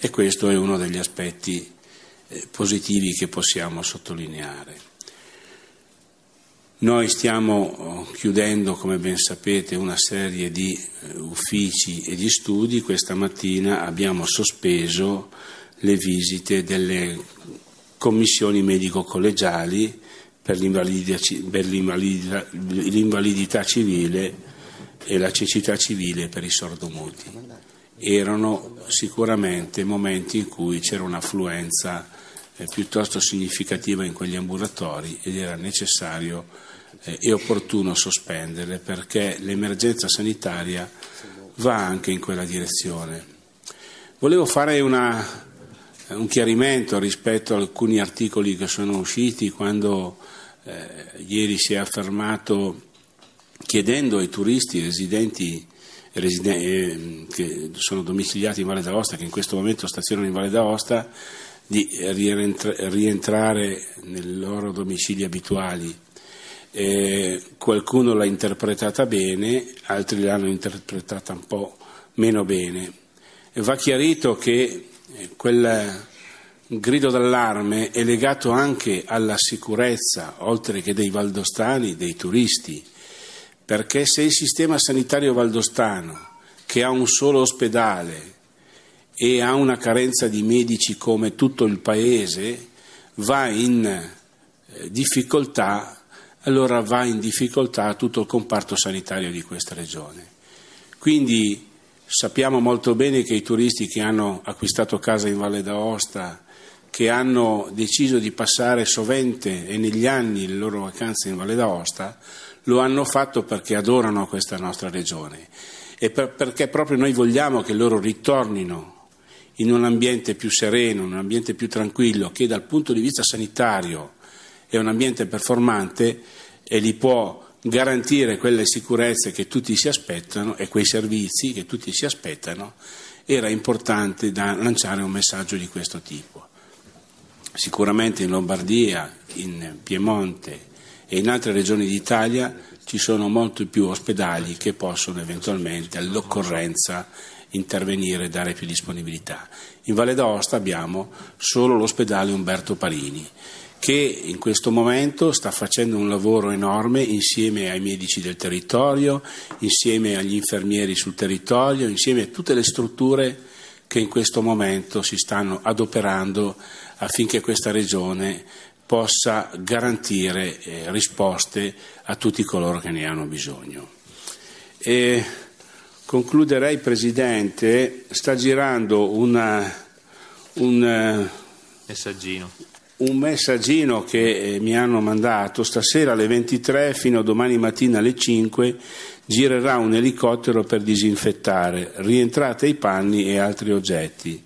e 0.06 0.12
questo 0.12 0.50
è 0.52 0.56
uno 0.56 0.78
degli 0.78 1.00
aspetti 1.00 1.68
eh, 2.28 2.48
positivi 2.52 3.12
che 3.14 3.28
possiamo 3.28 3.82
sottolineare. 3.82 4.78
Noi 6.78 7.08
stiamo 7.08 7.56
oh, 7.56 8.12
chiudendo, 8.12 8.76
come 8.76 9.00
ben 9.00 9.18
sapete, 9.18 9.76
una 9.76 9.98
serie 9.98 10.52
di 10.52 10.74
eh, 10.76 11.18
uffici 11.18 12.04
e 12.04 12.14
di 12.16 12.30
studi. 12.30 12.82
Questa 12.82 13.16
mattina 13.16 13.84
abbiamo 13.84 14.28
sospeso 14.28 15.32
le 15.78 15.96
visite 15.96 16.64
delle 16.64 17.20
commissioni 17.98 18.62
medico-collegiali 18.62 20.02
per 20.40 20.60
l'invalidità, 20.60 21.18
civile 23.64 24.36
e 25.04 25.18
la 25.18 25.32
cecità 25.32 25.76
civile 25.76 26.28
per 26.28 26.44
i 26.44 26.52
sordomuti 26.52 27.74
erano 27.98 28.78
sicuramente 28.88 29.84
momenti 29.84 30.38
in 30.40 30.48
cui 30.48 30.80
c'era 30.80 31.04
un'affluenza 31.04 32.10
eh, 32.58 32.66
piuttosto 32.72 33.20
significativa 33.20 34.06
in 34.06 34.14
quegli 34.14 34.36
ambulatori 34.36 35.20
ed 35.22 35.38
era 35.38 35.56
necessario 35.56 36.46
eh, 37.04 37.18
e 37.20 37.32
opportuno 37.32 37.94
sospendere 37.94 38.80
perché 38.80 39.38
l'emergenza 39.40 40.08
sanitaria 40.08 40.90
va 41.56 41.86
anche 41.86 42.12
in 42.12 42.20
quella 42.20 42.46
direzione. 42.46 43.34
Volevo 44.20 44.46
fare 44.46 44.80
una, 44.80 45.46
un 46.10 46.28
chiarimento 46.28 47.00
rispetto 47.00 47.54
a 47.54 47.58
alcuni 47.58 48.00
articoli 48.00 48.58
che 48.58 48.68
sono 48.68 48.98
usciti 48.98 49.50
quando 49.50 50.18
eh, 50.64 51.24
ieri 51.28 51.58
si 51.58 51.74
è 51.74 51.78
affermato 51.78 52.82
chiedendo 53.66 54.18
ai 54.18 54.30
turisti 54.30 54.82
residenti 54.82 55.66
eh, 56.17 57.25
che 57.29 57.72
sono 57.74 58.01
domiciliati 58.01 58.62
in 58.62 58.67
Valle 58.67 58.81
d'Aosta, 58.81 59.17
che 59.17 59.25
in 59.25 59.29
questo 59.29 59.57
momento 59.57 59.86
stazionano 59.86 60.27
in 60.27 60.34
Valle 60.34 60.50
d'Aosta, 60.50 61.10
di 61.67 61.89
rientrare 62.00 63.88
nei 64.03 64.38
loro 64.38 64.72
domicili 64.72 65.24
abituali. 65.24 65.93
Eh, 66.72 67.41
qualcuno 67.57 68.13
l'ha 68.13 68.25
interpretata 68.25 69.05
bene, 69.05 69.74
altri 69.86 70.22
l'hanno 70.22 70.48
interpretata 70.48 71.34
un 71.34 71.45
po' 71.45 71.77
meno 72.15 72.45
bene. 72.45 72.91
E 73.51 73.62
va 73.62 73.75
chiarito 73.75 74.36
che 74.36 74.88
eh, 75.15 75.29
quel 75.36 76.03
grido 76.67 77.10
d'allarme 77.10 77.91
è 77.91 78.03
legato 78.03 78.51
anche 78.51 79.03
alla 79.05 79.38
sicurezza, 79.38 80.36
oltre 80.39 80.81
che 80.81 80.93
dei 80.93 81.10
valdostani, 81.10 81.95
dei 81.95 82.15
turisti 82.15 82.84
perché 83.65 84.05
se 84.05 84.22
il 84.22 84.31
sistema 84.31 84.77
sanitario 84.77 85.34
valdostano, 85.34 86.34
che 86.65 86.84
ha 86.84 86.89
un 86.91 87.07
solo 87.07 87.39
ospedale 87.39 88.34
e 89.15 89.41
ha 89.41 89.53
una 89.53 89.77
carenza 89.77 90.27
di 90.27 90.43
medici 90.43 90.98
come 90.98 91.36
tutto 91.36 91.65
il 91.65 91.79
Paese, 91.79 92.67
va 93.15 93.48
in 93.48 93.86
eh, 93.86 94.91
difficoltà, 94.91 96.03
allora 96.41 96.81
va 96.81 97.05
in 97.05 97.19
difficoltà 97.19 97.93
tutto 97.95 98.22
il 98.22 98.27
comparto 98.27 98.75
sanitario 98.75 99.31
di 99.31 99.41
questa 99.41 99.74
regione. 99.74 100.34
Quindi 101.00 101.69
sappiamo 102.05 102.60
molto 102.60 102.93
bene 102.93 103.24
che 103.24 103.34
i 103.34 103.41
turisti 103.41 103.88
che 103.88 104.01
hanno 104.01 104.41
acquistato 104.43 105.00
casa 105.00 105.27
in 105.27 105.38
Valle 105.38 105.63
d'Aosta, 105.63 106.43
che 106.89 107.10
hanno 107.10 107.69
deciso 107.74 108.19
di 108.19 108.31
passare 108.31 108.86
sovente 108.86 109.67
e 109.67 109.77
negli 109.77 110.07
anni 110.07 110.48
le 110.48 110.55
loro 110.55 110.81
vacanze 110.81 111.29
in 111.29 111.36
Valle 111.36 111.55
d'Aosta, 111.55 112.17
lo 112.65 112.79
hanno 112.79 113.03
fatto 113.03 113.43
perché 113.43 113.75
adorano 113.75 114.27
questa 114.27 114.57
nostra 114.57 114.89
regione 114.89 115.48
e 115.98 116.10
per, 116.10 116.34
perché 116.34 116.67
proprio 116.67 116.98
noi 116.98 117.13
vogliamo 117.13 117.62
che 117.62 117.74
loro 117.74 118.00
ritornino 118.00 118.93
in 119.60 119.72
un 119.72 119.86
ambiente 119.86 120.36
più 120.36 120.50
sereno, 120.50 121.03
in 121.03 121.13
un 121.13 121.17
ambiente 121.17 121.53
più 121.53 121.69
tranquillo, 121.69 122.31
che 122.31 122.48
dal 122.48 122.63
punto 122.63 122.91
di 122.91 123.01
vista 123.01 123.24
sanitario 123.24 124.13
è 124.67 124.77
un 124.77 124.88
ambiente 124.88 125.25
performante 125.25 126.22
e 126.63 126.81
gli 126.81 126.95
può 126.95 127.43
garantire 127.62 128.38
quelle 128.38 128.65
sicurezze 128.65 129.31
che 129.31 129.48
tutti 129.48 129.75
si 129.75 129.88
aspettano 129.88 130.55
e 130.57 130.67
quei 130.67 130.86
servizi 130.86 131.53
che 131.53 131.65
tutti 131.65 131.93
si 131.93 132.05
aspettano, 132.05 132.74
era 133.25 133.50
importante 133.50 134.31
lanciare 134.34 135.01
un 135.01 135.12
messaggio 135.12 135.55
di 135.55 135.67
questo 135.67 136.01
tipo. 136.01 136.48
Sicuramente 137.53 138.24
in 138.24 138.29
Lombardia, 138.29 139.15
in 139.36 139.77
Piemonte, 139.81 140.74
e 141.08 141.18
in 141.18 141.30
altre 141.30 141.52
regioni 141.52 141.86
d'Italia 141.86 142.56
ci 142.86 142.98
sono 142.98 143.30
molti 143.30 143.66
più 143.66 143.86
ospedali 143.86 144.58
che 144.58 144.74
possono 144.74 145.20
eventualmente 145.20 145.98
all'occorrenza 145.98 147.08
intervenire 147.50 148.26
e 148.26 148.30
dare 148.30 148.54
più 148.54 148.68
disponibilità. 148.68 149.48
In 149.84 149.96
Valle 149.96 150.14
d'Aosta 150.14 150.56
abbiamo 150.56 151.12
solo 151.38 151.76
l'ospedale 151.76 152.32
Umberto 152.32 152.76
Parini 152.76 153.28
che 153.78 153.94
in 153.94 154.40
questo 154.40 154.72
momento 154.72 155.32
sta 155.32 155.52
facendo 155.52 155.98
un 155.98 156.10
lavoro 156.10 156.50
enorme 156.50 157.04
insieme 157.04 157.70
ai 157.70 157.80
medici 157.80 158.20
del 158.20 158.36
territorio, 158.36 159.22
insieme 159.60 160.16
agli 160.16 160.34
infermieri 160.34 160.96
sul 160.96 161.14
territorio, 161.14 161.88
insieme 161.88 162.24
a 162.24 162.28
tutte 162.28 162.56
le 162.56 162.64
strutture 162.64 163.38
che 163.86 164.00
in 164.00 164.08
questo 164.08 164.42
momento 164.42 165.04
si 165.04 165.18
stanno 165.18 165.60
adoperando 165.62 166.56
affinché 166.98 167.42
questa 167.42 167.70
regione 167.70 168.44
possa 168.86 169.50
garantire 169.58 170.60
eh, 170.62 170.92
risposte 170.92 171.74
a 172.04 172.15
tutti 172.15 172.44
coloro 172.44 172.80
che 172.80 172.92
ne 172.92 173.06
hanno 173.06 173.25
bisogno. 173.25 173.89
E 174.77 175.24
concluderei, 176.06 176.77
Presidente, 176.77 178.06
sta 178.10 178.36
girando 178.36 179.12
una, 179.12 179.74
un 180.54 180.84
eh, 180.84 181.30
messaggino. 181.88 182.51
un 182.98 183.18
messaggino 183.18 184.04
che 184.04 184.54
eh, 184.56 184.60
mi 184.60 184.77
hanno 184.77 185.01
mandato 185.01 185.63
stasera 185.63 186.12
alle 186.12 186.27
23 186.27 186.94
fino 186.94 187.20
a 187.20 187.24
domani 187.24 187.58
mattina 187.58 187.98
alle 187.98 188.15
5 188.15 188.77
girerà 189.25 189.77
un 189.77 189.96
elicottero 189.96 190.63
per 190.63 190.84
disinfettare, 190.84 191.94
rientrate 191.96 192.68
i 192.68 192.75
panni 192.75 193.25
e 193.32 193.39
altri 193.39 193.72
oggetti. 193.72 194.44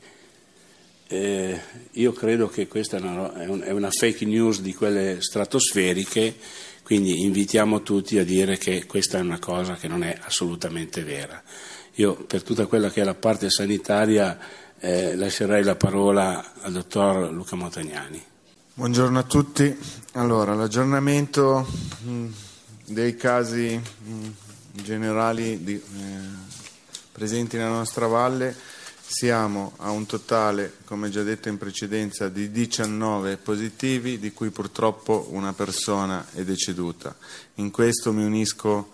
Eh, 1.12 1.60
io 1.94 2.12
credo 2.14 2.50
che 2.50 2.68
questa 2.68 2.98
è 2.98 3.72
una 3.72 3.90
fake 3.90 4.26
news 4.26 4.62
di 4.62 4.76
quelle 4.76 5.18
stratosferiche, 5.22 6.36
quindi 6.84 7.24
invitiamo 7.24 7.82
tutti 7.82 8.20
a 8.20 8.24
dire 8.24 8.60
che 8.60 8.86
questa 8.86 9.18
è 9.18 9.22
una 9.22 9.40
cosa 9.40 9.74
che 9.74 9.88
non 9.88 10.04
è 10.04 10.16
assolutamente 10.22 11.04
vera. 11.04 11.42
Io 11.96 12.14
per 12.14 12.44
tutta 12.44 12.68
quella 12.68 12.92
che 12.92 13.02
è 13.02 13.04
la 13.04 13.16
parte 13.16 13.50
sanitaria 13.50 14.38
eh, 14.80 15.16
lascerei 15.16 15.64
la 15.64 15.76
parola 15.76 16.54
al 16.62 16.74
dottor 16.74 17.32
Luca 17.32 17.56
Montagnani. 17.56 18.24
Buongiorno 18.76 19.18
a 19.18 19.24
tutti. 19.24 19.76
Allora, 20.14 20.54
l'aggiornamento 20.54 21.68
mh, 22.04 22.26
dei 22.86 23.16
casi 23.16 23.82
mh, 23.82 24.28
generali 24.84 25.64
di, 25.64 25.74
eh, 25.74 25.82
presenti 27.12 27.58
nella 27.58 27.70
nostra 27.70 28.06
valle 28.06 28.78
siamo 29.12 29.74
a 29.78 29.90
un 29.90 30.06
totale, 30.06 30.76
come 30.86 31.10
già 31.10 31.24
detto 31.24 31.50
in 31.50 31.58
precedenza, 31.58 32.30
di 32.30 32.52
19 32.52 33.38
positivi, 33.38 34.20
di 34.20 34.32
cui 34.32 34.52
purtroppo 34.52 35.30
una 35.32 35.52
persona 35.52 36.28
è 36.32 36.44
deceduta. 36.44 37.16
In 37.56 37.72
questo 37.72 38.14
mi 38.14 38.24
unisco 38.24 38.92